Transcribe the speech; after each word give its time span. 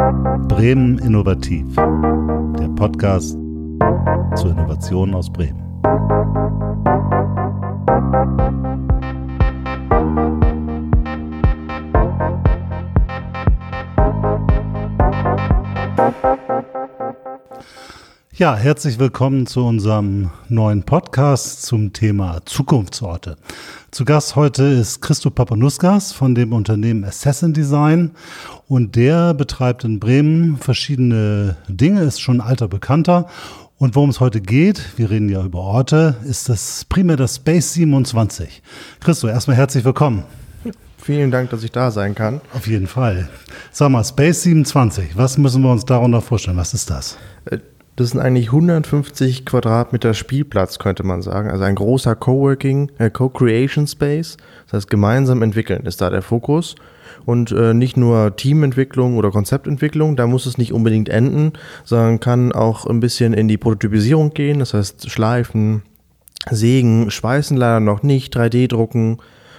Bremen 0.00 0.98
Innovativ, 1.00 1.76
der 1.76 2.68
Podcast 2.74 3.32
zur 4.34 4.50
Innovation 4.50 5.14
aus 5.14 5.30
Bremen. 5.30 5.60
Ja, 18.32 18.56
herzlich 18.56 18.98
willkommen 18.98 19.46
zu 19.46 19.66
unserem 19.66 20.30
neuen 20.48 20.84
Podcast 20.84 21.60
zum 21.64 21.92
Thema 21.92 22.40
Zukunftsorte. 22.46 23.36
Zu 23.90 24.04
Gast 24.04 24.36
heute 24.36 24.62
ist 24.62 25.00
Christo 25.00 25.30
Papanuskas 25.30 26.12
von 26.12 26.36
dem 26.36 26.52
Unternehmen 26.52 27.04
Assassin 27.04 27.52
Design 27.52 28.12
und 28.68 28.94
der 28.94 29.34
betreibt 29.34 29.82
in 29.82 29.98
Bremen 29.98 30.58
verschiedene 30.58 31.56
Dinge, 31.66 32.02
ist 32.02 32.20
schon 32.20 32.40
alter 32.40 32.68
Bekannter. 32.68 33.26
Und 33.78 33.96
worum 33.96 34.10
es 34.10 34.20
heute 34.20 34.40
geht, 34.40 34.96
wir 34.96 35.10
reden 35.10 35.28
ja 35.28 35.42
über 35.44 35.58
Orte, 35.58 36.14
ist 36.24 36.48
das 36.48 36.84
primär 36.84 37.16
das 37.16 37.36
Space 37.36 37.72
27. 37.72 38.62
Christo, 39.00 39.26
erstmal 39.26 39.56
herzlich 39.56 39.84
willkommen. 39.84 40.22
Vielen 40.96 41.32
Dank, 41.32 41.50
dass 41.50 41.64
ich 41.64 41.72
da 41.72 41.90
sein 41.90 42.14
kann. 42.14 42.40
Auf 42.54 42.68
jeden 42.68 42.86
Fall. 42.86 43.28
Sag 43.72 43.90
mal, 43.90 44.04
Space 44.04 44.42
27, 44.44 45.16
was 45.16 45.36
müssen 45.36 45.62
wir 45.62 45.72
uns 45.72 45.84
darunter 45.84 46.20
vorstellen? 46.20 46.58
Was 46.58 46.74
ist 46.74 46.90
das? 46.90 47.18
Das 48.00 48.12
sind 48.12 48.20
eigentlich 48.20 48.46
150 48.46 49.44
Quadratmeter 49.44 50.14
Spielplatz, 50.14 50.78
könnte 50.78 51.02
man 51.02 51.20
sagen. 51.20 51.50
Also 51.50 51.64
ein 51.64 51.74
großer 51.74 52.16
Coworking, 52.16 52.90
äh, 52.96 53.10
Co-Creation 53.10 53.86
Space. 53.86 54.38
Das 54.64 54.72
heißt, 54.72 54.90
gemeinsam 54.90 55.42
entwickeln 55.42 55.84
ist 55.84 56.00
da 56.00 56.08
der 56.08 56.22
Fokus. 56.22 56.76
Und 57.26 57.52
äh, 57.52 57.74
nicht 57.74 57.98
nur 57.98 58.34
Teamentwicklung 58.36 59.18
oder 59.18 59.30
Konzeptentwicklung, 59.30 60.16
da 60.16 60.26
muss 60.26 60.46
es 60.46 60.56
nicht 60.56 60.72
unbedingt 60.72 61.10
enden, 61.10 61.52
sondern 61.84 62.20
kann 62.20 62.52
auch 62.52 62.86
ein 62.86 63.00
bisschen 63.00 63.34
in 63.34 63.48
die 63.48 63.58
Prototypisierung 63.58 64.32
gehen. 64.32 64.60
Das 64.60 64.72
heißt, 64.72 65.10
Schleifen, 65.10 65.82
Sägen, 66.48 67.10
Schweißen 67.10 67.58
leider 67.58 67.80
noch 67.80 68.02
nicht, 68.02 68.34
3D-Drucken 68.34 69.18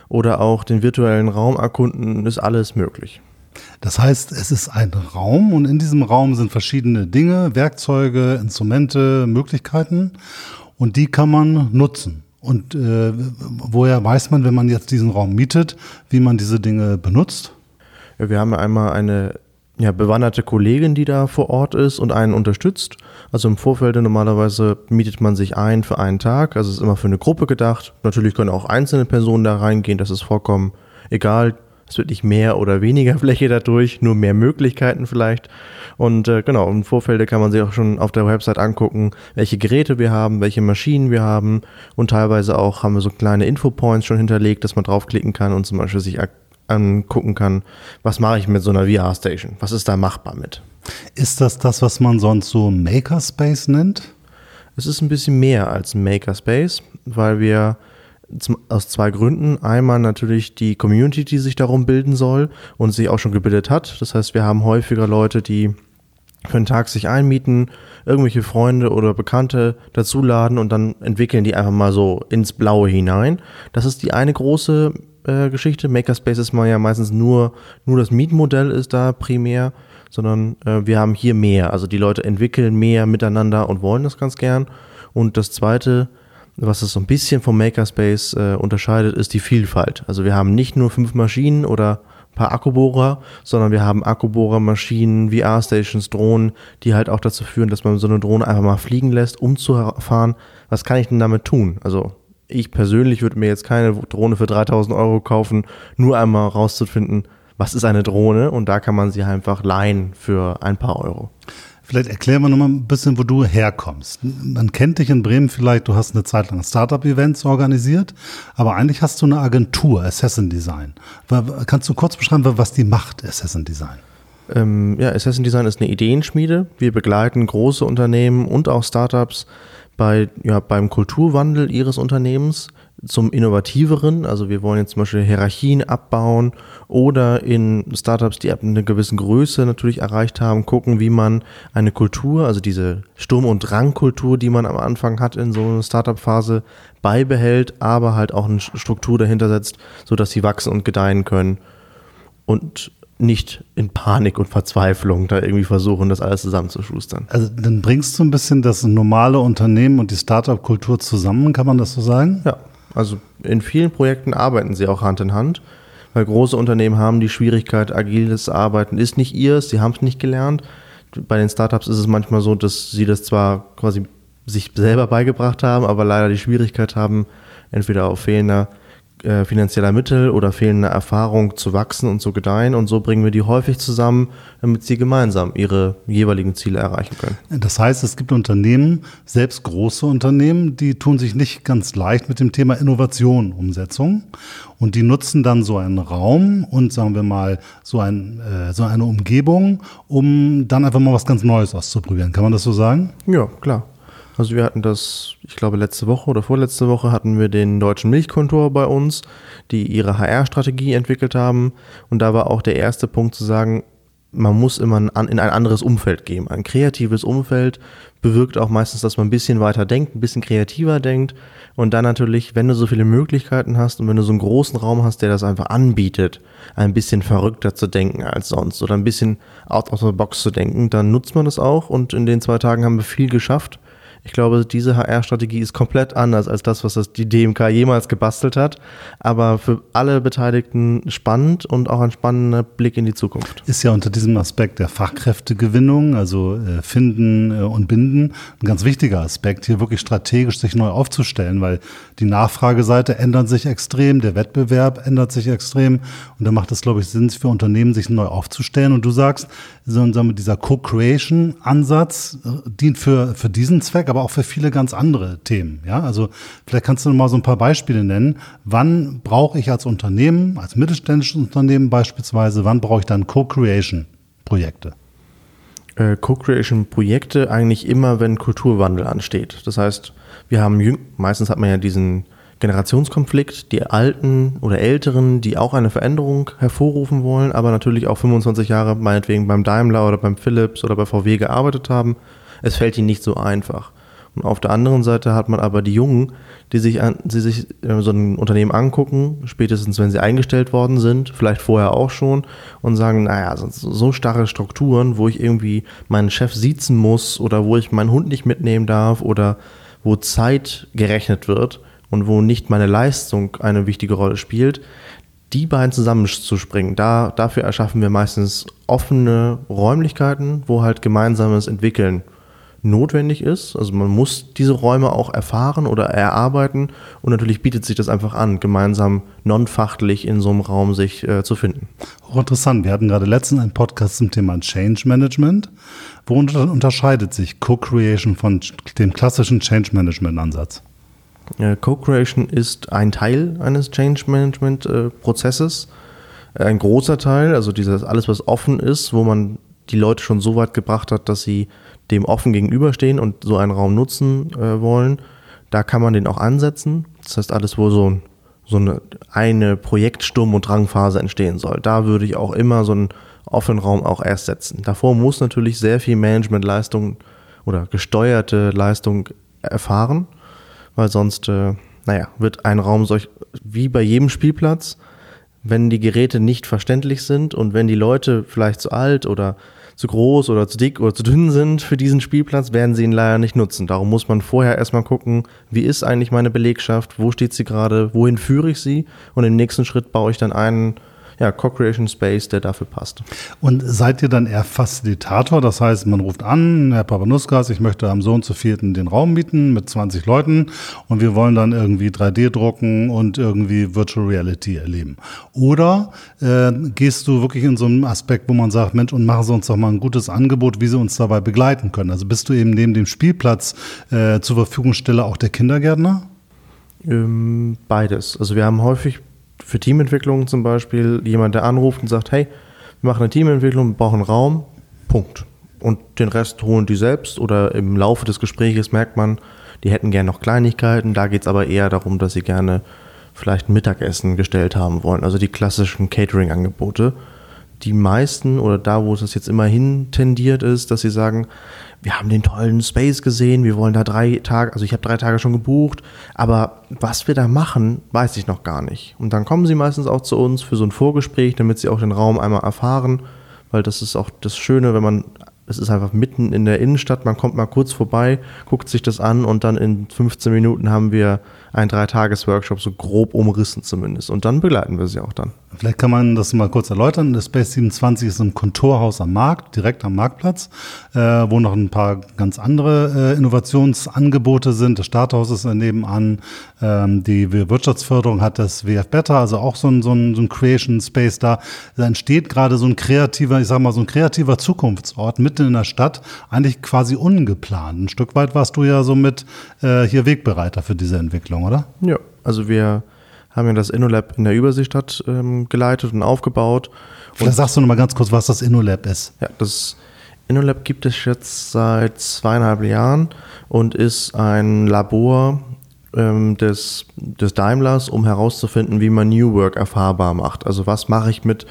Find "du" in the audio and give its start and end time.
113.24-113.44, 115.90-115.94, 119.22-119.26, 121.90-121.94, 158.18-158.24, 222.68-222.74, 224.16-224.24, 259.04-259.10, 267.06-267.10, 407.28-407.42, 412.50-412.54, 488.76-488.84, 497.78-497.82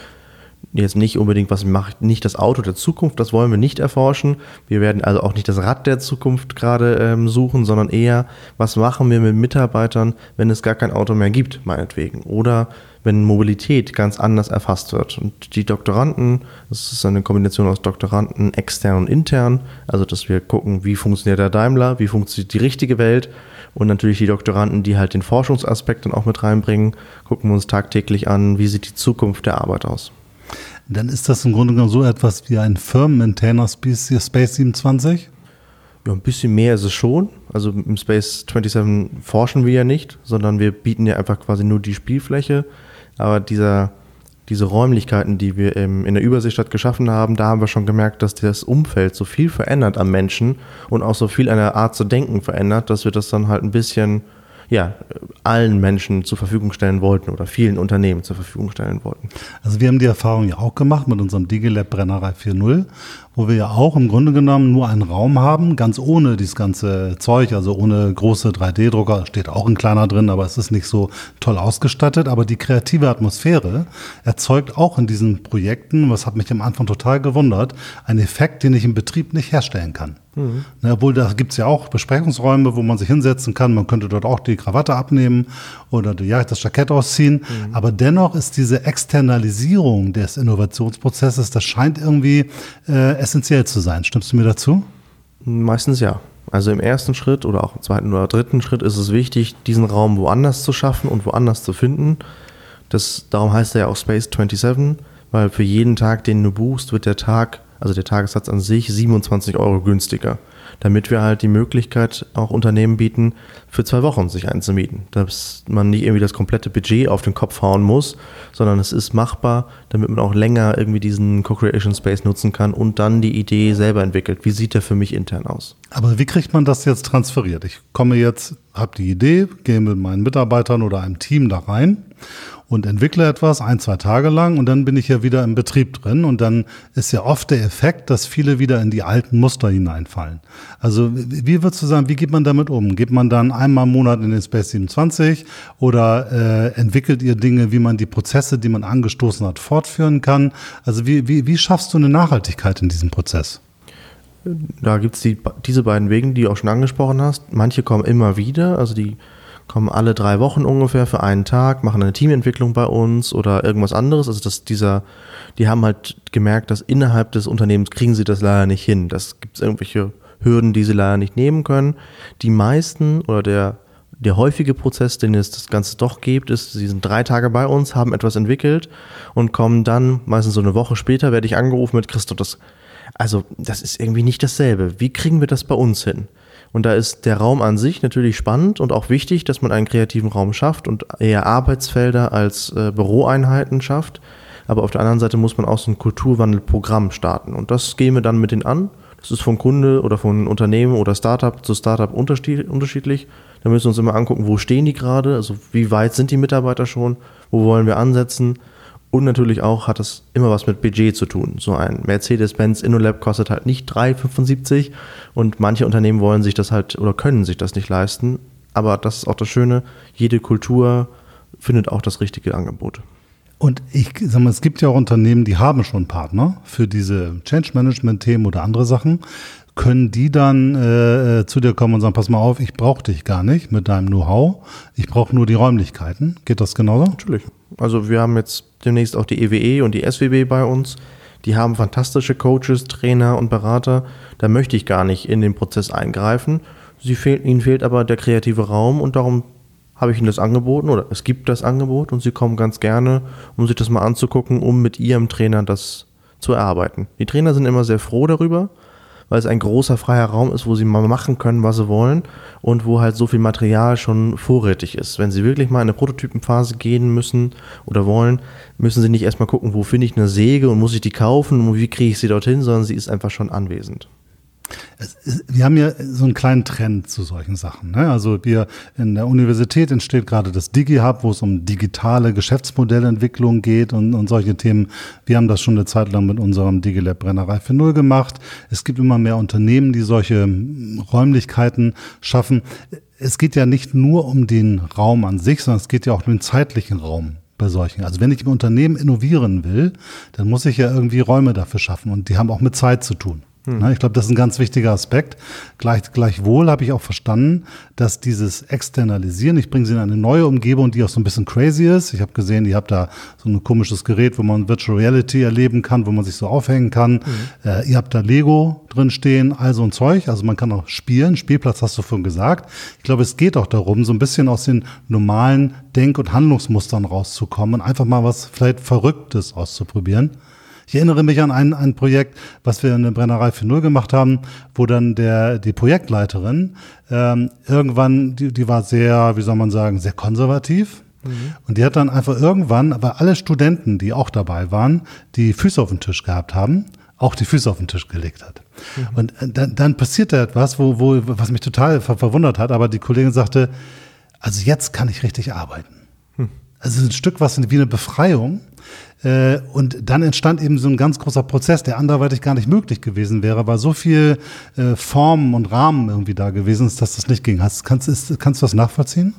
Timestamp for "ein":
32.59-32.77, 36.13-36.21, 53.63-53.71, 69.67-69.77, 133.61-133.81, 195.91-195.99, 211.75-212.03, 259.47-259.59, 304.31-304.37, 311.21-311.25, 313.51-313.63, 319.83-319.93, 324.15-324.19, 331.53-331.73, 331.73-331.95, 357.05-357.13, 360.89-360.97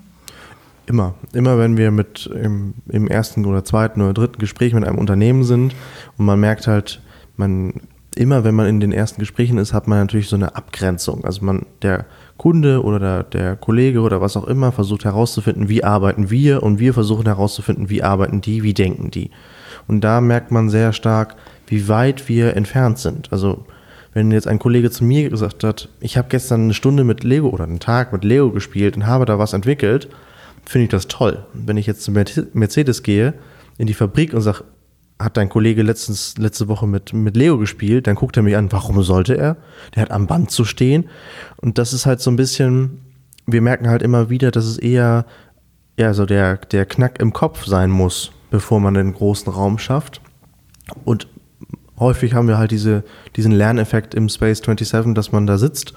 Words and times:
Immer. 0.86 1.16
Immer 1.34 1.58
wenn 1.58 1.78
wir 1.78 1.90
mit 1.90 2.28
im, 2.28 2.76
im, 2.90 3.08
ersten 3.08 3.46
oder 3.46 3.64
zweiten 3.64 4.02
oder 4.02 4.14
dritten 4.14 4.38
Gespräch 4.38 4.74
mit 4.74 4.84
einem 4.84 5.00
Unternehmen 5.00 5.44
sind 5.44 5.76
und 6.18 6.26
man 6.26 6.40
merkt 6.40 6.68
halt, 6.68 7.02
man 7.38 7.74
immer 8.16 8.44
wenn 8.44 8.56
man 8.56 8.68
in 8.68 8.80
den 8.80 8.92
ersten 8.92 9.20
Gesprächen 9.20 9.58
ist, 9.58 9.74
hat 9.74 9.88
man 9.88 10.00
natürlich 10.00 10.28
so 10.28 10.36
eine 10.36 10.56
Abgrenzung. 10.56 11.24
Also 11.24 11.44
man, 11.46 11.66
der 11.82 12.06
Kunde 12.42 12.84
oder 12.84 12.98
der, 12.98 13.24
der 13.24 13.56
Kollege 13.56 14.02
oder 14.02 14.20
was 14.20 14.36
auch 14.36 14.46
immer 14.46 14.72
versucht 14.72 15.06
herauszufinden, 15.06 15.70
wie 15.70 15.84
arbeiten 15.84 16.32
wir 16.32 16.64
und 16.64 16.80
wir 16.80 16.96
versuchen 16.96 17.28
herauszufinden, 17.28 17.92
wie 17.92 18.02
arbeiten 18.02 18.42
die, 18.42 18.64
wie 18.64 18.74
denken 18.74 19.12
die. 19.12 19.30
Und 19.88 20.02
da 20.04 20.22
merkt 20.22 20.50
man 20.50 20.68
sehr 20.68 20.92
stark, 20.92 21.36
wie 21.68 21.88
weit 21.88 22.28
wir 22.30 22.56
entfernt 22.58 22.98
sind. 22.98 23.32
Also 23.32 23.64
wenn 24.16 24.32
jetzt 24.32 24.48
ein 24.48 24.58
Kollege 24.58 24.90
zu 24.90 25.04
mir 25.04 25.30
gesagt 25.30 25.64
hat, 25.64 25.90
ich 26.00 26.18
habe 26.18 26.30
gestern 26.30 26.64
eine 26.64 26.74
Stunde 26.74 27.04
mit 27.04 27.24
Lego 27.24 27.50
oder 27.50 27.66
einen 27.66 27.80
Tag 27.80 28.12
mit 28.12 28.24
Lego 28.24 28.50
gespielt 28.50 28.96
und 28.96 29.06
habe 29.06 29.26
da 29.26 29.38
was 29.38 29.54
entwickelt, 29.54 30.08
finde 30.66 30.86
ich 30.86 30.90
das 30.90 31.08
toll. 31.08 31.46
Wenn 31.54 31.78
ich 31.78 31.86
jetzt 31.86 32.02
zu 32.02 32.12
Mercedes 32.12 33.04
gehe, 33.04 33.36
in 33.78 33.86
die 33.86 33.94
Fabrik 33.94 34.34
und 34.34 34.42
sage, 34.42 34.64
hat 35.24 35.38
dein 35.38 35.50
Kollege 35.50 35.84
letztens, 35.84 36.38
letzte 36.38 36.68
Woche 36.68 36.88
mit, 36.88 37.14
mit 37.14 37.36
Leo 37.36 37.58
gespielt, 37.58 38.08
dann 38.08 38.16
guckt 38.16 38.38
er 38.38 38.44
mich 38.44 38.56
an, 38.56 38.72
warum 38.72 39.02
sollte 39.04 39.38
er? 39.38 39.58
Der 39.96 40.04
hat 40.04 40.12
am 40.12 40.28
Band 40.28 40.52
zu 40.52 40.66
stehen. 40.66 41.10
Und 41.58 41.78
das 41.78 41.94
ist 41.94 42.06
halt 42.06 42.22
so 42.22 42.32
ein 42.32 42.36
bisschen, 42.36 43.00
wir 43.46 43.62
merken 43.62 43.90
halt 43.90 44.02
immer 44.02 44.30
wieder, 44.30 44.52
dass 44.52 44.66
es 44.66 44.78
eher, 44.78 45.26
ja, 45.98 46.14
so 46.14 46.26
der, 46.26 46.58
der 46.58 46.86
Knack 46.86 47.20
im 47.20 47.34
Kopf 47.34 47.66
sein 47.66 47.90
muss 47.90 48.32
bevor 48.52 48.80
man 48.80 48.94
den 48.94 49.14
großen 49.14 49.52
Raum 49.52 49.80
schafft. 49.80 50.22
Und 51.04 51.28
häufig 51.98 52.36
haben 52.36 52.48
wir 52.48 52.60
halt 52.60 52.70
diese, 52.70 53.04
diesen 53.36 53.52
Lerneffekt 53.52 54.14
im 54.14 54.30
Space 54.30 54.60
27, 54.60 55.16
dass 55.16 55.32
man 55.32 55.48
da 55.48 55.58
sitzt 55.58 55.94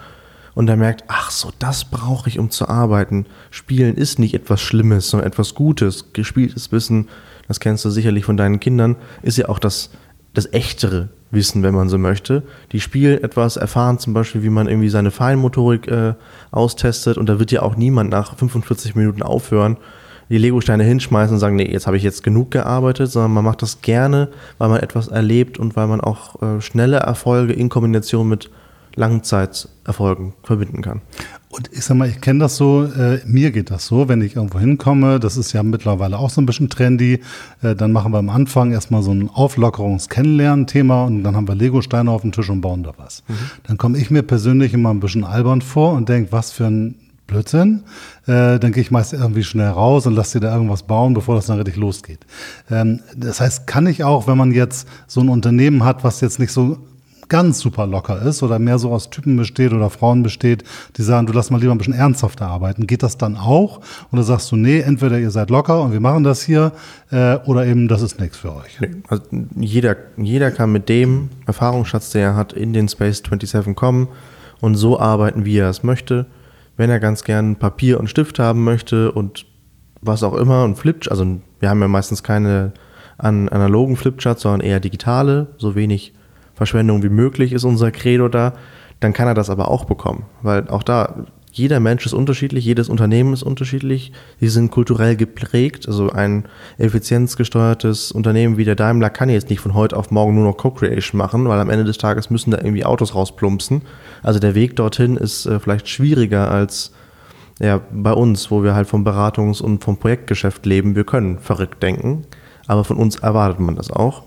und 0.55 0.67
da 0.67 0.77
merkt, 0.77 1.05
ach 1.09 1.31
so, 1.31 1.51
das 1.59 1.85
brauche 1.85 2.29
ich, 2.31 2.39
um 2.39 2.49
zu 2.49 2.69
arbeiten. 2.69 3.27
Spielen 3.51 3.97
ist 3.97 4.19
nicht 4.19 4.35
etwas 4.35 4.63
Schlimmes, 4.63 5.11
sondern 5.11 5.27
etwas 5.27 5.55
Gutes. 5.55 6.13
Gespieltes 6.13 6.73
Wissen, 6.73 7.09
das 7.49 7.61
kennst 7.61 7.85
du 7.85 7.91
sicherlich 7.91 8.25
von 8.25 8.37
deinen 8.37 8.61
Kindern, 8.61 8.97
ist 9.23 9.39
ja 9.39 9.49
auch 9.49 9.59
das, 9.59 9.91
das 10.33 10.53
echtere 10.53 11.09
Wissen, 11.31 11.63
wenn 11.63 11.75
man 11.75 11.89
so 11.89 11.99
möchte. 11.99 12.43
Die 12.73 12.81
spielen 12.81 13.23
etwas, 13.23 13.57
erfahren 13.57 13.99
zum 13.99 14.15
Beispiel, 14.15 14.43
wie 14.43 14.51
man 14.51 14.69
irgendwie 14.69 14.89
seine 14.89 15.11
Feinmotorik 15.11 15.89
äh, 15.89 16.15
austestet 16.51 17.19
und 17.19 17.29
da 17.29 17.39
wird 17.39 17.53
ja 17.53 17.63
auch 17.63 17.77
niemand 17.77 18.11
nach 18.11 18.37
45 18.37 18.95
Minuten 18.95 19.23
aufhören, 19.23 19.77
die 20.31 20.39
Lego-Steine 20.39 20.85
hinschmeißen 20.85 21.35
und 21.35 21.41
sagen, 21.41 21.57
nee, 21.57 21.71
jetzt 21.71 21.87
habe 21.87 21.97
ich 21.97 22.03
jetzt 22.03 22.23
genug 22.23 22.51
gearbeitet, 22.51 23.11
sondern 23.11 23.33
man 23.33 23.45
macht 23.45 23.63
das 23.63 23.83
gerne, 23.83 24.29
weil 24.59 24.71
man 24.71 24.81
etwas 24.81 25.09
erlebt 25.09 25.59
und 25.59 25.77
weil 25.77 25.87
man 25.87 26.01
auch 26.01 26.41
äh, 26.41 26.61
schnelle 26.61 26.97
Erfolge 26.97 27.53
in 27.53 27.69
Kombination 27.69 28.29
mit 28.29 28.51
Langzeiterfolgen 28.97 30.35
verbinden 30.43 30.83
kann. 30.83 31.01
Und 31.49 31.71
ich 31.73 31.85
sag 31.85 31.97
mal, 31.97 32.09
ich 32.09 32.21
kenne 32.21 32.41
das 32.41 32.57
so, 32.57 32.85
äh, 32.85 33.21
mir 33.27 33.53
geht 33.53 33.71
das 33.71 33.87
so, 33.87 34.09
wenn 34.09 34.21
ich 34.23 34.35
irgendwo 34.35 34.59
hinkomme, 34.59 35.21
das 35.21 35.37
ist 35.37 35.53
ja 35.53 35.63
mittlerweile 35.63 36.19
auch 36.19 36.31
so 36.31 36.41
ein 36.41 36.47
bisschen 36.47 36.69
trendy, 36.69 37.21
äh, 37.63 37.77
dann 37.77 37.93
machen 37.93 38.13
wir 38.13 38.19
am 38.19 38.29
Anfang 38.29 38.73
erstmal 38.73 39.03
so 39.03 39.13
ein 39.13 39.31
Auflockerungs-Kennenlernen-Thema 39.31 41.05
und 41.05 41.23
dann 41.23 41.37
haben 41.37 41.47
wir 41.47 41.55
Lego-Steine 41.55 42.11
auf 42.11 42.23
dem 42.23 42.33
Tisch 42.33 42.51
und 42.51 42.61
bauen 42.61 42.83
da 42.83 42.93
was. 42.97 43.23
Mhm. 43.29 43.35
Dann 43.69 43.79
komme 43.79 43.99
ich 43.99 44.11
mir 44.11 44.23
persönlich 44.23 44.75
immer 44.75 44.91
ein 44.91 44.99
bisschen 44.99 45.23
albern 45.23 45.63
vor 45.63 45.93
und 45.93 46.09
denke, 46.09 46.33
was 46.33 46.51
für 46.51 46.67
ein 46.67 46.97
Blödsinn. 47.29 47.85
Äh, 48.27 48.59
dann 48.59 48.73
gehe 48.73 48.83
ich 48.83 48.91
meist 48.91 49.13
irgendwie 49.13 49.45
schnell 49.45 49.69
raus 49.69 50.07
und 50.07 50.15
lasse 50.15 50.41
dir 50.41 50.49
da 50.49 50.55
irgendwas 50.55 50.83
bauen, 50.83 51.15
bevor 51.15 51.37
das 51.37 51.47
dann 51.47 51.57
richtig 51.59 51.77
losgeht. 51.77 52.27
Ähm, 52.71 53.01
das 53.17 53.41
heißt, 53.41 53.67
kann 53.67 53.87
ich 53.87 54.05
auch, 54.05 54.27
wenn 54.27 54.37
man 54.37 54.53
jetzt 54.53 54.89
so 55.07 55.21
ein 55.21 55.29
Unternehmen 55.29 55.85
hat, 55.85 56.05
was 56.05 56.21
jetzt 56.21 56.39
nicht 56.39 56.53
so 56.53 56.79
ganz 57.29 57.61
super 57.61 57.87
locker 57.87 58.23
ist 58.23 58.43
oder 58.43 58.59
mehr 58.59 58.79
so 58.79 58.91
aus 58.91 59.11
Typen 59.11 59.37
besteht 59.37 59.73
oder 59.73 59.91
Frauen 59.91 60.23
besteht, 60.23 60.65
die 60.97 61.03
sagen, 61.03 61.27
du 61.27 61.33
lass 61.33 61.51
mal 61.51 61.61
lieber 61.61 61.73
ein 61.73 61.79
bisschen 61.79 61.95
ernsthafter 61.95 62.47
arbeiten. 62.47 62.87
Geht 62.87 63.03
das 63.03 63.19
dann 63.19 63.37
auch? 63.37 63.81
Oder 64.13 64.23
sagst 64.23 64.51
du, 64.53 64.57
nee, 64.57 64.81
entweder 64.81 65.19
ihr 65.19 65.31
seid 65.31 65.51
locker 65.51 65.83
und 65.83 65.93
wir 65.93 66.01
machen 66.01 66.25
das 66.25 66.43
hier 66.43 66.73
äh, 67.11 67.37
oder 67.47 67.67
eben 67.67 67.89
das 67.89 68.03
ist 68.03 68.21
nichts 68.21 68.37
für 68.37 68.55
euch? 68.55 68.79
Also 69.09 69.25
jeder, 69.57 69.97
jeder 70.17 70.51
kann 70.51 70.73
mit 70.73 70.89
dem 70.89 71.31
Erfahrungsschatz, 71.47 72.11
der 72.11 72.23
er 72.23 72.37
hat, 72.37 72.53
in 72.53 72.73
den 72.73 72.89
Space 72.89 73.19
27 73.19 73.75
kommen 73.75 74.09
und 74.61 74.77
so 74.77 74.99
arbeiten, 74.99 75.45
wie 75.45 75.59
er 75.59 75.71
es 75.71 75.83
möchte 75.83 76.27
wenn 76.77 76.91
er 76.91 77.01
ganz 77.01 77.25
gern 77.25 77.57
Papier 77.57 78.01
und 78.01 78.09
Stift 78.09 78.39
haben 78.39 78.65
möchte 78.65 79.13
und 79.13 79.47
was 80.01 80.23
auch 80.23 80.35
immer 80.35 80.65
und 80.65 80.77
Flipchart, 80.77 81.11
also 81.11 81.41
wir 81.61 81.71
haben 81.71 81.81
ja 81.81 81.89
meistens 81.89 82.23
keine 82.23 82.73
an 83.17 83.49
analogen 83.49 83.97
Flipcharts, 83.97 84.43
sondern 84.43 84.61
eher 84.61 84.81
digitale, 84.81 85.47
so 85.57 85.77
wenig 85.77 86.15
Verschwendung 86.55 87.03
wie 87.03 87.09
möglich 87.09 87.53
ist 87.53 87.65
unser 87.65 87.91
Credo 87.91 88.29
da, 88.29 88.55
dann 89.01 89.13
kann 89.13 89.29
er 89.29 89.35
das 89.35 89.51
aber 89.51 89.69
auch 89.69 89.85
bekommen, 89.85 90.25
weil 90.43 90.69
auch 90.69 90.83
da 90.83 91.27
jeder 91.55 91.79
Mensch 91.79 92.05
ist 92.05 92.15
unterschiedlich, 92.15 92.65
jedes 92.65 92.89
Unternehmen 92.89 93.33
ist 93.33 93.45
unterschiedlich, 93.45 94.11
sie 94.41 94.49
sind 94.49 94.73
kulturell 94.73 95.15
geprägt. 95.15 95.87
Also 95.87 96.11
ein 96.11 96.47
effizienzgesteuertes 96.79 98.11
Unternehmen 98.11 98.57
wie 98.57 98.65
der 98.65 98.75
Daimler 98.75 99.09
kann 99.09 99.29
jetzt 99.29 99.51
nicht 99.51 99.61
von 99.61 99.73
heute 99.75 99.97
auf 99.97 100.11
morgen 100.11 100.35
nur 100.35 100.45
noch 100.45 100.57
Co-Creation 100.57 101.17
machen, 101.17 101.49
weil 101.49 101.61
am 101.61 101.71
Ende 101.71 101.85
des 101.85 101.97
Tages 101.97 102.29
müssen 102.29 102.51
da 102.51 102.59
irgendwie 102.59 102.85
Autos 102.85 103.15
rausplumpsen. 103.15 103.83
Also 104.25 104.41
der 104.41 104.57
Weg 104.57 104.75
dorthin 104.75 105.17
ist 105.17 105.47
äh, 105.47 105.61
vielleicht 105.61 105.89
schwieriger 105.89 106.51
als 106.51 106.93
ja, 107.61 107.81
bei 107.93 108.13
uns, 108.13 108.51
wo 108.51 108.65
wir 108.65 108.75
halt 108.75 108.89
vom 108.89 109.07
Beratungs- 109.07 109.63
und 109.63 109.85
vom 109.85 109.97
Projektgeschäft 109.97 110.67
leben. 110.67 110.97
Wir 110.97 111.05
können 111.05 111.39
verrückt 111.39 111.81
denken, 111.85 112.25
aber 112.67 112.83
von 112.83 112.97
uns 112.97 113.17
erwartet 113.17 113.61
man 113.61 113.77
das 113.77 113.93
auch. 113.93 114.25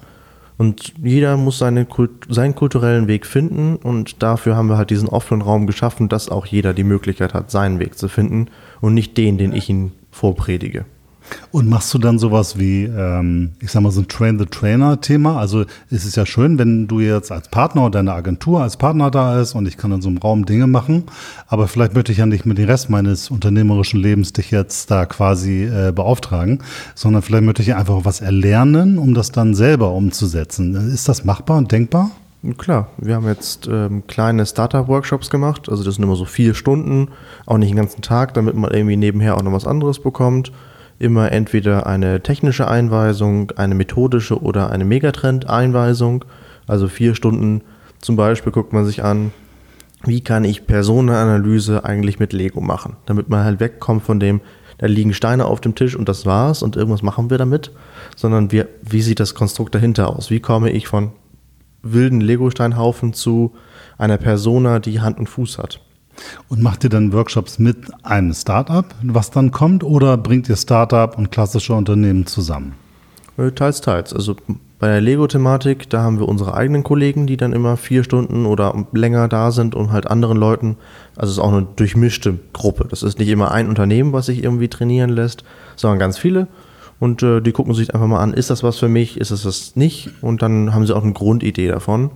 Und 0.57 0.93
jeder 1.03 1.37
muss 1.37 1.59
seine 1.59 1.85
Kult 1.85 2.25
seinen 2.29 2.55
kulturellen 2.55 3.07
Weg 3.07 3.27
finden 3.27 3.75
und 3.75 4.23
dafür 4.23 4.55
haben 4.55 4.69
wir 4.69 4.77
halt 4.77 4.89
diesen 4.89 5.07
offenen 5.07 5.43
Raum 5.43 5.67
geschaffen, 5.67 6.09
dass 6.09 6.29
auch 6.29 6.47
jeder 6.47 6.73
die 6.73 6.83
Möglichkeit 6.83 7.33
hat, 7.35 7.51
seinen 7.51 7.79
Weg 7.79 7.97
zu 7.97 8.07
finden 8.07 8.47
und 8.81 8.95
nicht 8.95 9.17
den, 9.17 9.37
den 9.37 9.53
ich 9.53 9.69
ihn 9.69 9.91
vorpredige. 10.09 10.85
Und 11.51 11.69
machst 11.69 11.93
du 11.93 11.97
dann 11.97 12.19
sowas 12.19 12.59
wie, 12.59 12.83
ähm, 12.83 13.51
ich 13.59 13.71
sag 13.71 13.81
mal, 13.81 13.91
so 13.91 14.01
ein 14.01 14.07
Train-the-Trainer-Thema? 14.07 15.37
Also 15.39 15.65
es 15.89 16.05
ist 16.05 16.15
ja 16.15 16.25
schön, 16.25 16.59
wenn 16.59 16.87
du 16.87 16.99
jetzt 16.99 17.31
als 17.31 17.49
Partner 17.49 17.83
oder 17.83 17.99
deine 17.99 18.13
Agentur 18.13 18.61
als 18.61 18.77
Partner 18.77 19.11
da 19.11 19.39
ist 19.41 19.55
und 19.55 19.67
ich 19.67 19.77
kann 19.77 19.91
in 19.91 20.01
so 20.01 20.09
einem 20.09 20.17
Raum 20.17 20.45
Dinge 20.45 20.67
machen, 20.67 21.03
aber 21.47 21.67
vielleicht 21.67 21.93
möchte 21.93 22.11
ich 22.11 22.17
ja 22.19 22.25
nicht 22.25 22.45
mit 22.45 22.57
dem 22.57 22.67
Rest 22.67 22.89
meines 22.89 23.29
unternehmerischen 23.29 23.99
Lebens 23.99 24.33
dich 24.33 24.51
jetzt 24.51 24.91
da 24.91 25.05
quasi 25.05 25.63
äh, 25.63 25.91
beauftragen, 25.91 26.59
sondern 26.95 27.21
vielleicht 27.21 27.45
möchte 27.45 27.61
ich 27.61 27.75
einfach 27.75 28.03
was 28.03 28.21
erlernen, 28.21 28.97
um 28.97 29.13
das 29.13 29.31
dann 29.31 29.55
selber 29.55 29.91
umzusetzen. 29.91 30.75
Ist 30.93 31.07
das 31.07 31.25
machbar 31.25 31.57
und 31.57 31.71
denkbar? 31.71 32.11
Klar, 32.57 32.89
wir 32.97 33.15
haben 33.15 33.27
jetzt 33.27 33.67
ähm, 33.67 34.05
kleine 34.05 34.45
Startup-Workshops 34.45 35.29
gemacht, 35.29 35.69
also 35.69 35.83
das 35.83 35.95
sind 35.95 36.03
immer 36.03 36.15
so 36.15 36.25
vier 36.25 36.53
Stunden, 36.53 37.09
auch 37.45 37.57
nicht 37.57 37.71
den 37.71 37.77
ganzen 37.77 38.01
Tag, 38.01 38.35
damit 38.35 38.55
man 38.55 38.71
irgendwie 38.71 38.95
nebenher 38.95 39.35
auch 39.35 39.41
noch 39.41 39.53
was 39.53 39.65
anderes 39.65 39.99
bekommt 39.99 40.51
immer 40.99 41.31
entweder 41.31 41.85
eine 41.87 42.21
technische 42.21 42.67
Einweisung, 42.67 43.51
eine 43.51 43.75
methodische 43.75 44.41
oder 44.41 44.71
eine 44.71 44.85
Megatrend-Einweisung. 44.85 46.25
Also 46.65 46.87
vier 46.87 47.15
Stunden 47.15 47.61
zum 47.99 48.15
Beispiel 48.15 48.51
guckt 48.51 48.73
man 48.73 48.85
sich 48.85 49.03
an, 49.03 49.31
wie 50.03 50.21
kann 50.21 50.43
ich 50.43 50.67
Personenanalyse 50.67 51.83
eigentlich 51.83 52.19
mit 52.19 52.33
Lego 52.33 52.61
machen, 52.61 52.97
damit 53.05 53.29
man 53.29 53.43
halt 53.43 53.59
wegkommt 53.59 54.03
von 54.03 54.19
dem, 54.19 54.41
da 54.77 54.85
liegen 54.85 55.13
Steine 55.13 55.45
auf 55.45 55.59
dem 55.59 55.73
Tisch 55.73 55.95
und 55.95 56.07
das 56.07 56.25
war's 56.25 56.61
und 56.61 56.75
irgendwas 56.75 57.01
machen 57.01 57.31
wir 57.31 57.39
damit, 57.39 57.71
sondern 58.15 58.51
wir, 58.51 58.67
wie 58.83 59.01
sieht 59.01 59.19
das 59.19 59.33
Konstrukt 59.33 59.73
dahinter 59.73 60.15
aus? 60.15 60.29
Wie 60.29 60.39
komme 60.39 60.69
ich 60.69 60.87
von 60.87 61.11
wilden 61.81 62.21
Lego-Steinhaufen 62.21 63.13
zu 63.13 63.53
einer 63.97 64.17
Persona, 64.17 64.79
die 64.79 65.01
Hand 65.01 65.17
und 65.17 65.29
Fuß 65.29 65.57
hat? 65.57 65.81
Und 66.49 66.61
macht 66.61 66.83
ihr 66.83 66.89
dann 66.89 67.13
Workshops 67.13 67.59
mit 67.59 67.77
einem 68.03 68.33
Startup, 68.33 68.85
was 69.03 69.31
dann 69.31 69.51
kommt, 69.51 69.83
oder 69.83 70.17
bringt 70.17 70.49
ihr 70.49 70.55
Startup 70.55 71.17
und 71.17 71.31
klassische 71.31 71.73
Unternehmen 71.73 72.25
zusammen? 72.25 72.73
Äh, 73.37 73.51
teils, 73.51 73.81
teils. 73.81 74.13
Also 74.13 74.35
bei 74.79 74.87
der 74.87 75.01
Lego-Thematik, 75.01 75.89
da 75.89 76.01
haben 76.01 76.19
wir 76.19 76.27
unsere 76.27 76.53
eigenen 76.53 76.83
Kollegen, 76.83 77.25
die 77.25 77.37
dann 77.37 77.53
immer 77.53 77.77
vier 77.77 78.03
Stunden 78.03 78.45
oder 78.45 78.73
länger 78.93 79.27
da 79.27 79.51
sind 79.51 79.73
und 79.73 79.91
halt 79.91 80.07
anderen 80.07 80.37
Leuten, 80.37 80.77
also 81.15 81.31
es 81.31 81.37
ist 81.37 81.43
auch 81.43 81.51
eine 81.51 81.67
durchmischte 81.75 82.39
Gruppe. 82.53 82.87
Das 82.89 83.01
ist 83.01 83.17
nicht 83.17 83.29
immer 83.29 83.51
ein 83.51 83.69
Unternehmen, 83.69 84.13
was 84.13 84.27
sich 84.27 84.43
irgendwie 84.43 84.67
trainieren 84.67 85.09
lässt, 85.09 85.43
sondern 85.75 85.99
ganz 85.99 86.17
viele. 86.17 86.47
Und 86.99 87.23
äh, 87.23 87.41
die 87.41 87.51
gucken 87.51 87.73
sich 87.73 87.93
einfach 87.93 88.07
mal 88.07 88.21
an, 88.21 88.33
ist 88.33 88.49
das 88.49 88.63
was 88.63 88.77
für 88.77 88.87
mich, 88.87 89.19
ist 89.19 89.31
das 89.31 89.43
das 89.43 89.75
nicht? 89.75 90.11
Und 90.21 90.41
dann 90.41 90.73
haben 90.73 90.85
sie 90.85 90.95
auch 90.95 91.03
eine 91.03 91.13
Grundidee 91.13 91.67
davon. 91.67 92.11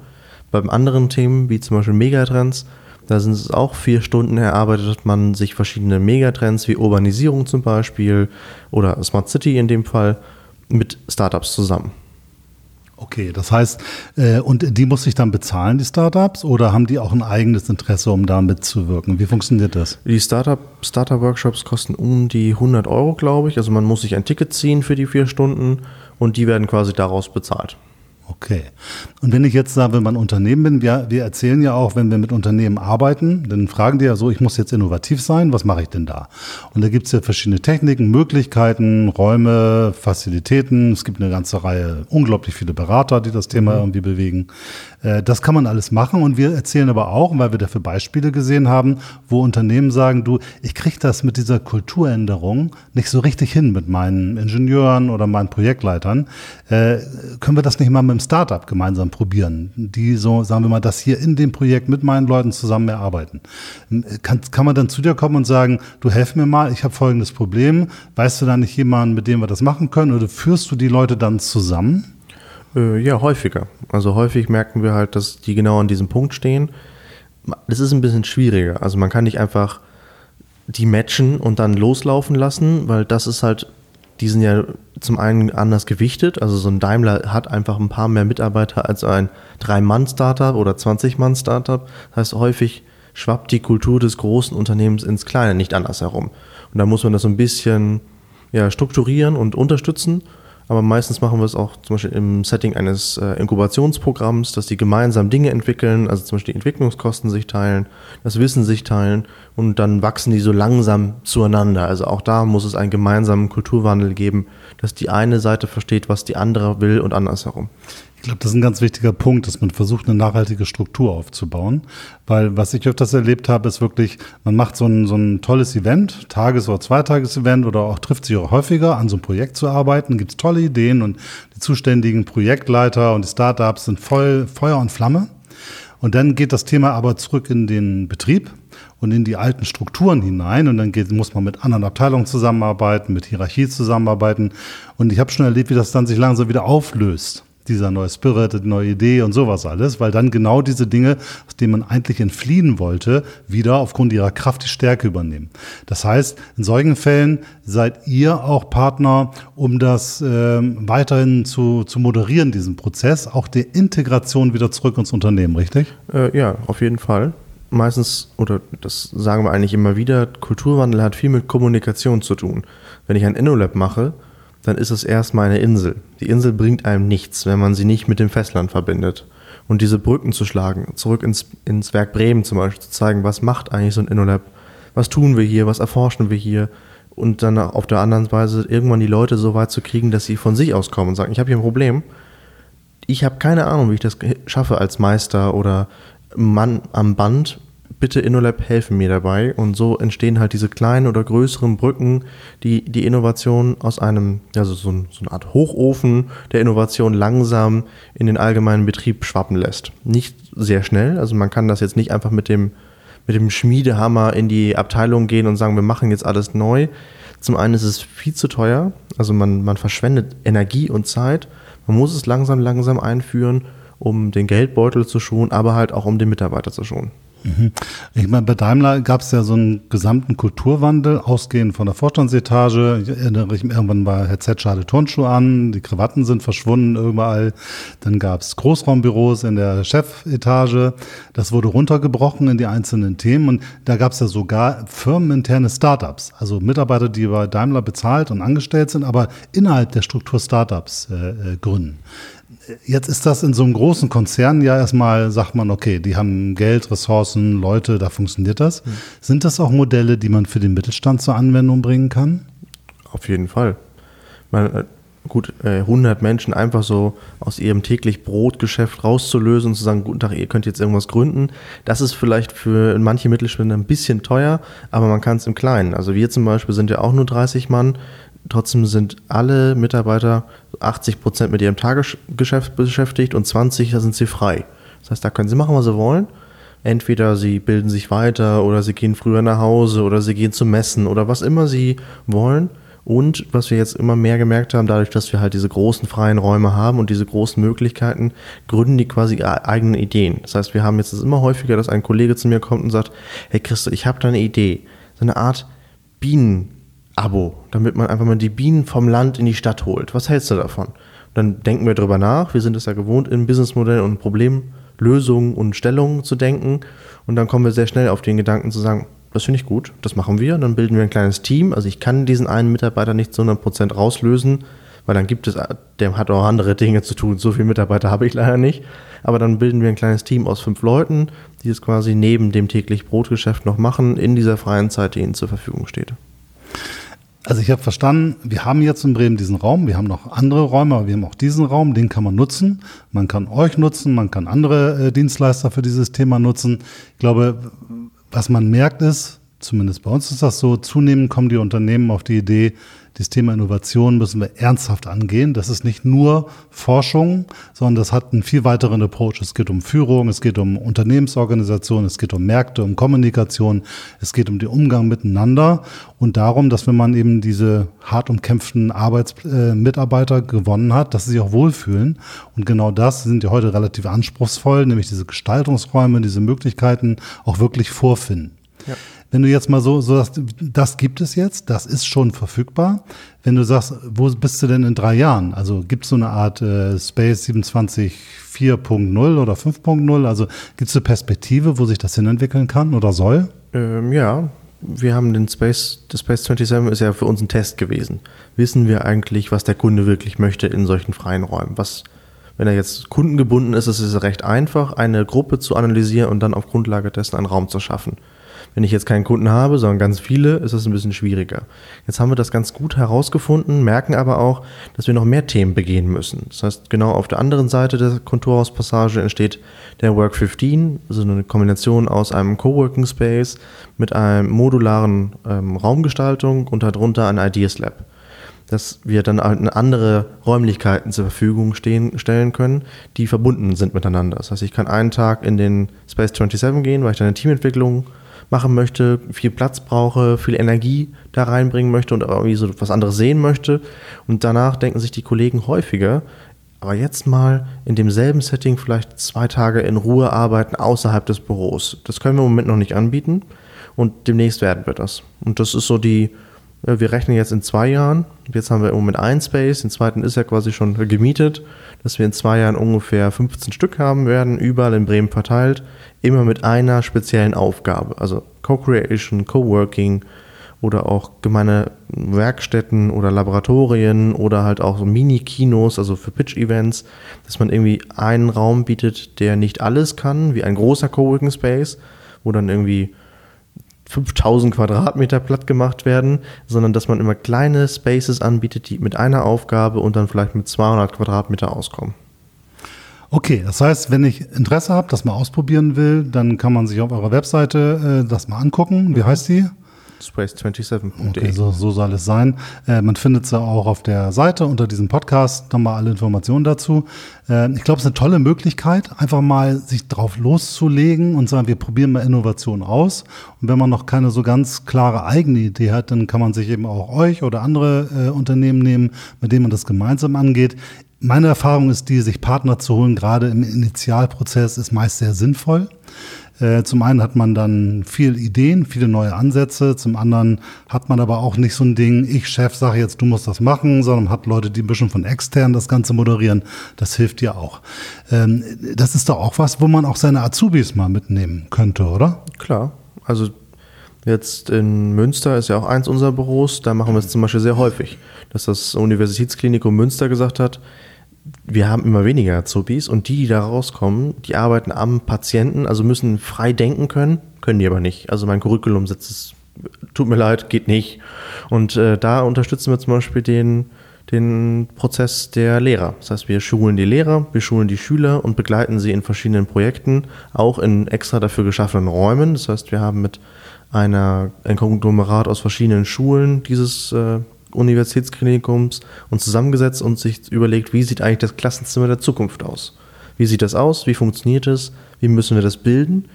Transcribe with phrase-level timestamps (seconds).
[0.49, 2.65] Beim anderen Themen, wie zum Beispiel Megatrends,
[3.11, 8.29] da sind es auch vier Stunden erarbeitet man sich verschiedene Megatrends wie Urbanisierung zum Beispiel
[8.71, 10.17] oder Smart City in dem Fall
[10.69, 11.91] mit Startups zusammen.
[12.95, 13.81] Okay, das heißt,
[14.15, 17.67] äh, und die muss ich dann bezahlen, die Startups, oder haben die auch ein eigenes
[17.67, 19.19] Interesse, um da mitzuwirken?
[19.19, 19.97] Wie funktioniert das?
[20.05, 23.57] Die Startup, Startup-Workshops kosten um die 100 Euro, glaube ich.
[23.57, 25.79] Also man muss sich ein Ticket ziehen für die vier Stunden
[26.17, 27.75] und die werden quasi daraus bezahlt.
[28.31, 28.63] Okay.
[29.21, 32.09] Und wenn ich jetzt sage, wenn man Unternehmen bin, wir, wir erzählen ja auch, wenn
[32.09, 35.65] wir mit Unternehmen arbeiten, dann fragen die ja so, ich muss jetzt innovativ sein, was
[35.65, 36.29] mache ich denn da?
[36.73, 40.93] Und da gibt es ja verschiedene Techniken, Möglichkeiten, Räume, Facilitäten.
[40.93, 43.79] Es gibt eine ganze Reihe, unglaublich viele Berater, die das Thema mhm.
[43.79, 44.47] irgendwie bewegen.
[45.01, 48.31] Äh, das kann man alles machen und wir erzählen aber auch, weil wir dafür Beispiele
[48.31, 53.53] gesehen haben, wo Unternehmen sagen, du, ich kriege das mit dieser Kulturänderung nicht so richtig
[53.53, 56.27] hin mit meinen Ingenieuren oder meinen Projektleitern.
[56.69, 56.97] Äh,
[57.39, 60.79] können wir das nicht mal mit dem Startup gemeinsam probieren, die so, sagen wir mal,
[60.79, 63.41] das hier in dem Projekt mit meinen Leuten zusammen erarbeiten?
[64.21, 66.93] Kann, kann man dann zu dir kommen und sagen, du helf mir mal, ich habe
[66.93, 70.71] folgendes Problem, weißt du da nicht jemanden, mit dem wir das machen können oder führst
[70.71, 72.05] du die Leute dann zusammen?
[72.75, 73.67] Äh, ja, häufiger.
[73.91, 76.71] Also häufig merken wir halt, dass die genau an diesem Punkt stehen.
[77.67, 78.81] Das ist ein bisschen schwieriger.
[78.81, 79.81] Also man kann nicht einfach
[80.67, 83.67] die matchen und dann loslaufen lassen, weil das ist halt,
[84.19, 84.63] die sind ja
[84.99, 86.41] zum einen anders gewichtet.
[86.41, 89.29] Also so ein Daimler hat einfach ein paar mehr Mitarbeiter als ein
[89.59, 91.87] Drei-Mann-Startup oder 20-Mann-Startup.
[92.09, 96.27] Das heißt, häufig schwappt die Kultur des großen Unternehmens ins Kleine, nicht andersherum.
[96.73, 97.99] Und da muss man das so ein bisschen
[98.53, 100.23] ja, strukturieren und unterstützen
[100.67, 104.77] aber meistens machen wir es auch zum Beispiel im Setting eines äh, Inkubationsprogramms, dass die
[104.77, 107.87] gemeinsam Dinge entwickeln, also zum Beispiel die Entwicklungskosten sich teilen,
[108.23, 111.87] das Wissen sich teilen und dann wachsen die so langsam zueinander.
[111.87, 114.47] Also auch da muss es einen gemeinsamen Kulturwandel geben,
[114.77, 117.69] dass die eine Seite versteht, was die andere will und andersherum.
[118.21, 121.81] Ich glaube, das ist ein ganz wichtiger Punkt, dass man versucht, eine nachhaltige Struktur aufzubauen.
[122.27, 125.75] Weil was ich öfters erlebt habe, ist wirklich, man macht so ein, so ein tolles
[125.75, 129.67] Event, Tages- oder Zweitages-Event oder auch trifft sich auch häufiger, an so einem Projekt zu
[129.67, 131.17] arbeiten, gibt es tolle Ideen und
[131.55, 135.27] die zuständigen Projektleiter und die Startups sind voll Feuer und Flamme.
[135.99, 138.51] Und dann geht das Thema aber zurück in den Betrieb
[138.99, 140.67] und in die alten Strukturen hinein.
[140.67, 144.51] Und dann geht, muss man mit anderen Abteilungen zusammenarbeiten, mit Hierarchie zusammenarbeiten.
[144.97, 148.53] Und ich habe schon erlebt, wie das dann sich langsam wieder auflöst dieser neue Spirit,
[148.53, 152.19] die neue Idee und sowas alles, weil dann genau diese Dinge, aus denen man eigentlich
[152.19, 155.49] entfliehen wollte, wieder aufgrund ihrer Kraft die Stärke übernehmen.
[155.85, 161.99] Das heißt, in solchen Fällen seid ihr auch Partner, um das äh, weiterhin zu, zu
[161.99, 165.93] moderieren, diesen Prozess, auch der Integration wieder zurück ins Unternehmen, richtig?
[166.13, 167.33] Äh, ja, auf jeden Fall.
[167.69, 172.63] Meistens, oder das sagen wir eigentlich immer wieder, Kulturwandel hat viel mit Kommunikation zu tun.
[173.07, 174.13] Wenn ich ein InnoLab mache,
[174.63, 175.95] dann ist es erstmal eine Insel.
[176.19, 179.25] Die Insel bringt einem nichts, wenn man sie nicht mit dem Festland verbindet.
[179.67, 183.41] Und diese Brücken zu schlagen, zurück ins, ins Werk Bremen zum Beispiel, zu zeigen, was
[183.41, 184.41] macht eigentlich so ein InnoLab,
[184.93, 186.69] was tun wir hier, was erforschen wir hier
[187.15, 190.37] und dann auf der anderen Weise irgendwann die Leute so weit zu kriegen, dass sie
[190.37, 192.03] von sich aus kommen und sagen, ich habe hier ein Problem,
[193.05, 195.87] ich habe keine Ahnung, wie ich das schaffe als Meister oder
[196.35, 197.59] Mann am Band,
[198.01, 199.53] bitte InnoLab helfen mir dabei.
[199.53, 202.25] Und so entstehen halt diese kleinen oder größeren Brücken,
[202.63, 207.83] die die Innovation aus einem, also so, so eine Art Hochofen der Innovation langsam
[208.13, 209.93] in den allgemeinen Betrieb schwappen lässt.
[210.03, 212.71] Nicht sehr schnell, also man kann das jetzt nicht einfach mit dem,
[213.27, 216.89] mit dem Schmiedehammer in die Abteilung gehen und sagen, wir machen jetzt alles neu.
[217.39, 221.47] Zum einen ist es viel zu teuer, also man, man verschwendet Energie und Zeit.
[221.87, 223.63] Man muss es langsam, langsam einführen,
[223.99, 227.11] um den Geldbeutel zu schonen, aber halt auch um den Mitarbeiter zu schonen.
[227.43, 227.71] Mhm.
[228.13, 232.99] Ich meine, bei Daimler gab es ja so einen gesamten Kulturwandel, ausgehend von der Vorstandsetage.
[233.03, 237.53] Ich erinnere mich, irgendwann war Herr Z schade Turnschuhe an, die Krawatten sind verschwunden überall.
[238.01, 240.93] Dann gab es Großraumbüros in der Chefetage.
[241.33, 246.33] Das wurde runtergebrochen in die einzelnen Themen und da gab es ja sogar firmeninterne Startups,
[246.37, 251.53] also Mitarbeiter, die bei Daimler bezahlt und angestellt sind, aber innerhalb der Struktur Startups äh,
[251.53, 251.99] äh gründen
[252.85, 256.55] jetzt ist das in so einem großen Konzern ja erstmal, sagt man, okay, die haben
[256.55, 258.85] Geld, Ressourcen, Leute, da funktioniert das.
[258.85, 258.91] Mhm.
[259.19, 262.45] Sind das auch Modelle, die man für den Mittelstand zur Anwendung bringen kann?
[263.11, 263.75] Auf jeden Fall.
[264.51, 264.83] Man, äh,
[265.27, 270.19] gut, 100 äh, Menschen einfach so aus ihrem täglich Brotgeschäft rauszulösen und zu sagen, guten
[270.19, 271.49] Tag, ihr könnt jetzt irgendwas gründen,
[271.85, 275.93] das ist vielleicht für manche Mittelständler ein bisschen teuer, aber man kann es im Kleinen.
[275.93, 277.97] Also wir zum Beispiel sind ja auch nur 30 Mann,
[278.49, 280.45] trotzdem sind alle Mitarbeiter
[280.83, 284.65] 80 Prozent mit ihrem Tagesgeschäft beschäftigt und 20, da sind sie frei.
[285.01, 286.27] Das heißt, da können sie machen, was sie wollen.
[286.83, 290.71] Entweder sie bilden sich weiter oder sie gehen früher nach Hause oder sie gehen zum
[290.71, 292.69] Messen oder was immer sie wollen.
[293.03, 296.37] Und was wir jetzt immer mehr gemerkt haben, dadurch, dass wir halt diese großen freien
[296.37, 298.31] Räume haben und diese großen Möglichkeiten,
[298.67, 300.39] gründen die quasi e-, eigene Ideen.
[300.43, 303.11] Das heißt, wir haben jetzt immer häufiger, dass ein Kollege zu mir kommt und sagt,
[303.49, 304.81] hey Christo, ich habe da eine Idee.
[305.15, 305.67] So eine Art
[307.15, 310.13] Bienen-Abo, damit man einfach mal die Bienen vom Land in die Stadt holt.
[310.13, 310.87] Was hältst du davon?
[310.87, 310.95] Und
[311.35, 312.53] dann denken wir drüber nach.
[312.53, 316.81] Wir sind es ja gewohnt, in Businessmodellen und Problemlösungen und Stellungen zu denken.
[317.25, 319.93] Und dann kommen wir sehr schnell auf den Gedanken zu sagen, das finde ich gut,
[320.01, 320.57] das machen wir.
[320.57, 321.73] Dann bilden wir ein kleines Team.
[321.73, 324.65] Also ich kann diesen einen Mitarbeiter nicht zu 100% rauslösen,
[325.05, 325.57] weil dann gibt es,
[325.99, 327.37] der hat auch andere Dinge zu tun.
[327.37, 328.83] So viele Mitarbeiter habe ich leider nicht.
[329.23, 331.27] Aber dann bilden wir ein kleines Team aus fünf Leuten,
[331.63, 335.33] die es quasi neben dem täglich Brotgeschäft noch machen, in dieser freien Zeit, die ihnen
[335.33, 336.13] zur Verfügung steht.
[337.43, 340.61] Also ich habe verstanden, wir haben jetzt in Bremen diesen Raum, wir haben noch andere
[340.61, 342.81] Räume, aber wir haben auch diesen Raum, den kann man nutzen.
[343.11, 346.79] Man kann euch nutzen, man kann andere äh, Dienstleister für dieses Thema nutzen.
[347.13, 347.71] Ich glaube,
[348.31, 352.23] was man merkt ist, zumindest bei uns ist das so, zunehmend kommen die Unternehmen auf
[352.23, 352.73] die Idee,
[353.15, 355.53] das Thema Innovation müssen wir ernsthaft angehen.
[355.53, 359.41] Das ist nicht nur Forschung, sondern das hat einen viel weiteren Approach.
[359.41, 363.83] Es geht um Führung, es geht um Unternehmensorganisation, es geht um Märkte, um Kommunikation,
[364.21, 365.83] es geht um den Umgang miteinander
[366.19, 371.31] und darum, dass wenn man eben diese hart umkämpften Arbeitsmitarbeiter äh, gewonnen hat, dass sie
[371.31, 372.17] sich auch wohlfühlen.
[372.55, 377.89] Und genau das sind ja heute relativ anspruchsvoll, nämlich diese Gestaltungsräume, diese Möglichkeiten auch wirklich
[377.89, 378.60] vorfinden.
[378.87, 378.95] Ja.
[379.31, 383.03] Wenn du jetzt mal so, so sagst, das gibt es jetzt, das ist schon verfügbar.
[383.43, 385.53] Wenn du sagst, wo bist du denn in drei Jahren?
[385.53, 388.13] Also gibt es so eine Art äh, Space 27
[388.53, 390.25] 4.0 oder 5.0?
[390.25, 393.47] Also gibt es eine Perspektive, wo sich das hinentwickeln kann oder soll?
[393.73, 394.49] Ähm, ja,
[394.81, 398.19] wir haben den Space, das Space 27 ist ja für uns ein Test gewesen.
[398.55, 401.77] Wissen wir eigentlich, was der Kunde wirklich möchte in solchen freien Räumen?
[401.77, 402.03] Was,
[402.57, 406.53] wenn er jetzt kundengebunden ist, ist es recht einfach, eine Gruppe zu analysieren und dann
[406.53, 408.17] auf Grundlage dessen einen Raum zu schaffen.
[408.73, 411.63] Wenn ich jetzt keinen Kunden habe, sondern ganz viele, ist das ein bisschen schwieriger.
[412.07, 414.63] Jetzt haben wir das ganz gut herausgefunden, merken aber auch,
[414.95, 416.45] dass wir noch mehr Themen begehen müssen.
[416.47, 419.59] Das heißt, genau auf der anderen Seite der Konturhauspassage entsteht
[419.99, 423.57] der Work 15, also eine Kombination aus einem Coworking Space
[423.97, 428.05] mit einer modularen ähm, Raumgestaltung und darunter ein Ideas Lab
[428.71, 432.83] dass wir dann halt andere Räumlichkeiten zur Verfügung stehen, stellen können,
[433.17, 434.37] die verbunden sind miteinander.
[434.37, 437.33] Das heißt, ich kann einen Tag in den Space 27 gehen, weil ich da eine
[437.33, 438.05] Teamentwicklung
[438.51, 443.15] machen möchte, viel Platz brauche, viel Energie da reinbringen möchte und irgendwie so was anderes
[443.15, 443.81] sehen möchte.
[444.27, 446.21] Und danach denken sich die Kollegen häufiger,
[446.81, 452.01] aber jetzt mal in demselben Setting vielleicht zwei Tage in Ruhe arbeiten außerhalb des Büros.
[452.03, 453.43] Das können wir im Moment noch nicht anbieten
[453.95, 455.23] und demnächst werden wir das.
[455.45, 456.31] Und das ist so die,
[456.83, 458.25] wir rechnen jetzt in zwei Jahren.
[458.53, 461.61] Jetzt haben wir im Moment ein Space, den zweiten ist ja quasi schon gemietet,
[462.03, 465.83] dass wir in zwei Jahren ungefähr 15 Stück haben werden, überall in Bremen verteilt
[466.21, 468.19] immer mit einer speziellen Aufgabe.
[468.19, 470.23] Also Co-Creation, Co-Working
[470.81, 477.05] oder auch gemeine Werkstätten oder Laboratorien oder halt auch so Mini-Kinos, also für Pitch-Events,
[477.45, 481.97] dass man irgendwie einen Raum bietet, der nicht alles kann, wie ein großer Coworking Space,
[482.43, 483.13] wo dann irgendwie
[484.11, 489.45] 5000 Quadratmeter platt gemacht werden, sondern dass man immer kleine Spaces anbietet, die mit einer
[489.45, 492.13] Aufgabe und dann vielleicht mit 200 Quadratmeter auskommen.
[493.29, 496.99] Okay, das heißt, wenn ich Interesse habe, das mal ausprobieren will, dann kann man sich
[496.99, 499.15] auf eurer Webseite äh, das mal angucken.
[499.15, 499.65] Wie heißt die?
[500.21, 501.27] Space27.de.
[501.29, 502.57] Okay, so, so soll es sein.
[502.87, 507.05] Äh, man findet sie auch auf der Seite unter diesem Podcast, nochmal alle Informationen dazu.
[507.49, 511.67] Äh, ich glaube, es ist eine tolle Möglichkeit, einfach mal sich drauf loszulegen und sagen,
[511.67, 513.23] wir probieren mal Innovation aus.
[513.61, 516.69] Und wenn man noch keine so ganz klare eigene Idee hat, dann kann man sich
[516.69, 520.75] eben auch euch oder andere äh, Unternehmen nehmen, mit denen man das gemeinsam angeht.
[521.23, 525.87] Meine Erfahrung ist die, sich Partner zu holen, gerade im Initialprozess, ist meist sehr sinnvoll.
[526.61, 529.95] Äh, zum einen hat man dann viele Ideen, viele neue Ansätze.
[529.95, 533.25] Zum anderen hat man aber auch nicht so ein Ding, ich Chef sage jetzt, du
[533.25, 536.63] musst das machen, sondern hat Leute, die ein bisschen von extern das Ganze moderieren.
[536.97, 537.81] Das hilft dir auch.
[538.31, 538.63] Ähm,
[538.95, 542.43] das ist doch auch was, wo man auch seine Azubis mal mitnehmen könnte, oder?
[542.59, 542.91] Klar.
[543.25, 543.49] Also
[544.25, 546.81] jetzt in Münster ist ja auch eins unserer Büros.
[546.81, 548.19] Da machen wir es zum Beispiel sehr häufig,
[548.51, 550.79] dass das Universitätsklinikum Münster gesagt hat,
[551.73, 556.03] wir haben immer weniger Azubis und die, die da rauskommen, die arbeiten am Patienten, also
[556.03, 558.29] müssen frei denken können, können die aber nicht.
[558.29, 559.55] Also mein Curriculum setzt es
[560.13, 561.19] tut mir leid, geht nicht.
[561.69, 563.89] Und äh, da unterstützen wir zum Beispiel den,
[564.31, 566.15] den Prozess der Lehrer.
[566.19, 569.65] Das heißt, wir schulen die Lehrer, wir schulen die Schüler und begleiten sie in verschiedenen
[569.65, 572.53] Projekten, auch in extra dafür geschaffenen Räumen.
[572.53, 573.39] Das heißt, wir haben mit
[573.91, 577.39] einer, ein Konglomerat aus verschiedenen Schulen dieses äh,
[577.73, 582.97] Universitätsklinikums uns zusammengesetzt und sich überlegt, wie sieht eigentlich das Klassenzimmer der Zukunft aus?
[583.37, 584.07] Wie sieht das aus?
[584.07, 584.91] Wie funktioniert es?
[585.19, 586.25] Wie müssen wir das bilden?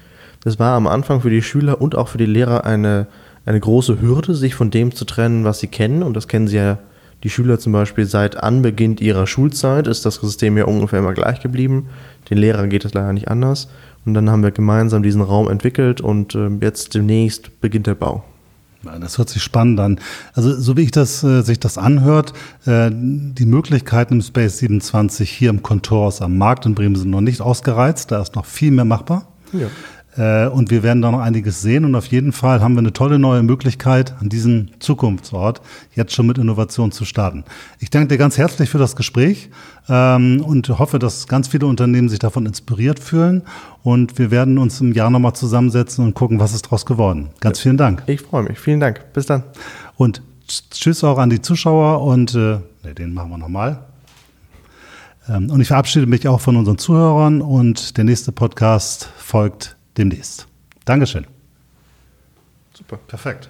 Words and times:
Das 0.42 0.59
war 0.59 0.77
am 0.77 0.87
Anfang 0.87 1.20
für 1.20 1.31
die 1.31 1.42
Schüler 1.42 1.81
und 1.81 1.96
auch 1.96 2.09
für 2.09 2.18
die 2.18 2.27
Lehrer 2.27 2.64
eine, 2.64 3.07
eine 3.44 3.61
große 3.61 4.01
Hürde, 4.01 4.35
sich 4.35 4.55
von 4.55 4.70
dem 4.70 4.94
zu 4.94 5.05
trennen, 5.05 5.44
was 5.44 5.61
sie 5.61 5.66
kennen. 5.66 6.03
Und 6.03 6.14
das 6.14 6.29
kennen 6.29 6.49
sie 6.49 6.57
ja, 6.57 6.79
die 7.25 7.31
Schüler 7.31 7.59
zum 7.59 7.72
Beispiel 7.72 8.05
seit 8.05 8.37
Anbeginn 8.42 8.99
ihrer 8.99 9.27
Schulzeit, 9.27 9.87
ist 9.87 10.05
das 10.05 10.16
System 10.16 10.57
ja 10.57 10.64
ungefähr 10.64 10.99
immer 10.99 11.14
gleich 11.14 11.40
geblieben. 11.40 11.87
Den 12.31 12.38
Lehrern 12.38 12.70
geht 12.70 12.85
es 12.85 12.94
leider 12.94 13.12
nicht 13.12 13.29
anders. 13.29 13.68
Und 14.05 14.14
dann 14.14 14.31
haben 14.31 14.42
wir 14.42 14.53
gemeinsam 14.53 15.03
diesen 15.03 15.22
Raum 15.22 15.49
entwickelt 15.49 16.01
und 16.01 16.35
äh, 16.35 16.49
jetzt 16.61 16.94
demnächst 16.94 17.61
beginnt 17.61 17.88
der 17.88 17.96
Bau. 17.96 18.22
Das 19.01 19.18
hört 19.18 19.29
sich 19.29 19.42
spannend 19.42 19.81
an. 19.81 20.01
Also 20.35 20.59
so 20.59 20.77
wie 20.77 20.83
ich 20.83 20.90
das, 20.90 21.22
äh, 21.22 21.42
sich 21.42 21.61
das 21.61 21.79
anhört, 21.79 22.33
äh, 22.66 22.90
die 22.92 23.46
Möglichkeiten 23.46 24.14
im 24.14 24.22
Space 24.22 24.59
27 24.59 25.31
hier 25.31 25.51
im 25.51 25.62
Kontorhaus 25.62 26.22
am 26.22 26.38
Markt 26.38 26.66
in 26.66 26.75
Bremen 26.75 26.96
sind 26.96 27.11
noch 27.11 27.20
nicht 27.20 27.40
ausgereizt. 27.40 28.11
Da 28.12 28.22
ist 28.22 28.35
noch 28.35 28.46
viel 28.46 28.70
mehr 28.70 28.85
machbar. 28.85 29.29
Ja. 29.53 29.68
Äh, 30.17 30.47
und 30.49 30.71
wir 30.71 30.83
werden 30.83 31.03
da 31.03 31.11
noch 31.11 31.21
einiges 31.21 31.63
sehen. 31.63 31.85
Und 31.85 31.95
auf 31.95 32.07
jeden 32.07 32.33
Fall 32.33 32.61
haben 32.61 32.75
wir 32.75 32.81
eine 32.81 32.93
tolle 32.93 33.19
neue 33.19 33.43
Möglichkeit, 33.43 34.15
an 34.21 34.29
diesem 34.29 34.69
Zukunftsort 34.79 35.61
jetzt 35.95 36.15
schon 36.15 36.27
mit 36.27 36.39
Innovation 36.39 36.93
zu 36.93 37.05
starten. 37.05 37.45
Ich 37.79 37.91
danke 37.91 38.09
dir 38.09 38.19
ganz 38.19 38.39
herzlich 38.39 38.71
für 38.71 38.79
das 38.79 38.97
Gespräch 38.97 39.51
ähm, 39.89 40.43
und 40.43 40.69
hoffe, 40.79 40.99
dass 40.99 41.29
ganz 41.29 41.49
viele 41.49 41.67
Unternehmen 41.67 42.09
sich 42.09 42.19
davon 42.19 42.47
inspiriert 42.47 42.99
fühlen. 42.99 43.43
Und 43.83 44.19
wir 44.19 44.31
werden 44.31 44.59
uns 44.59 44.81
im 44.81 44.93
Jahr 44.93 45.11
nochmal 45.11 45.35
zusammensetzen 45.35 46.05
und 46.05 46.15
gucken, 46.15 46.41
was 46.41 46.55
ist 46.55 46.67
daraus 46.67 46.87
geworden. 46.87 47.29
Ganz 47.41 47.61
vielen 47.61 47.77
Dank. 47.77 48.03
Ich 48.07 48.23
freue 48.23 48.45
mich. 48.45 48.59
Vielen 48.59 48.81
Dank. 48.81 49.13
Bis 49.13 49.27
dann. 49.27 49.43
Und 49.97 50.23
tschüss 50.49 51.05
auch 51.05 51.19
an 51.19 51.31
die 51.31 51.41
Zuschauer 51.41 52.03
und 52.03 52.35
äh, 52.35 52.59
nee, 52.85 52.95
den 52.95 53.13
machen 53.13 53.31
wir 53.31 53.39
nochmal. 53.39 53.81
Ähm, 55.29 55.51
und 55.51 55.61
ich 55.61 55.69
verabschiede 55.69 56.07
mich 56.07 56.27
auch 56.29 56.41
von 56.41 56.57
unseren 56.57 56.79
Zuhörern 56.79 57.43
und 57.43 57.97
der 57.97 58.05
nächste 58.05 58.33
Podcast 58.33 59.11
folgt 59.19 59.76
demnächst. 59.97 60.47
Dankeschön. 60.85 61.27
Super. 62.75 62.97
Perfekt. 62.99 63.49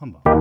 Haben 0.00 0.16
wir. 0.24 0.34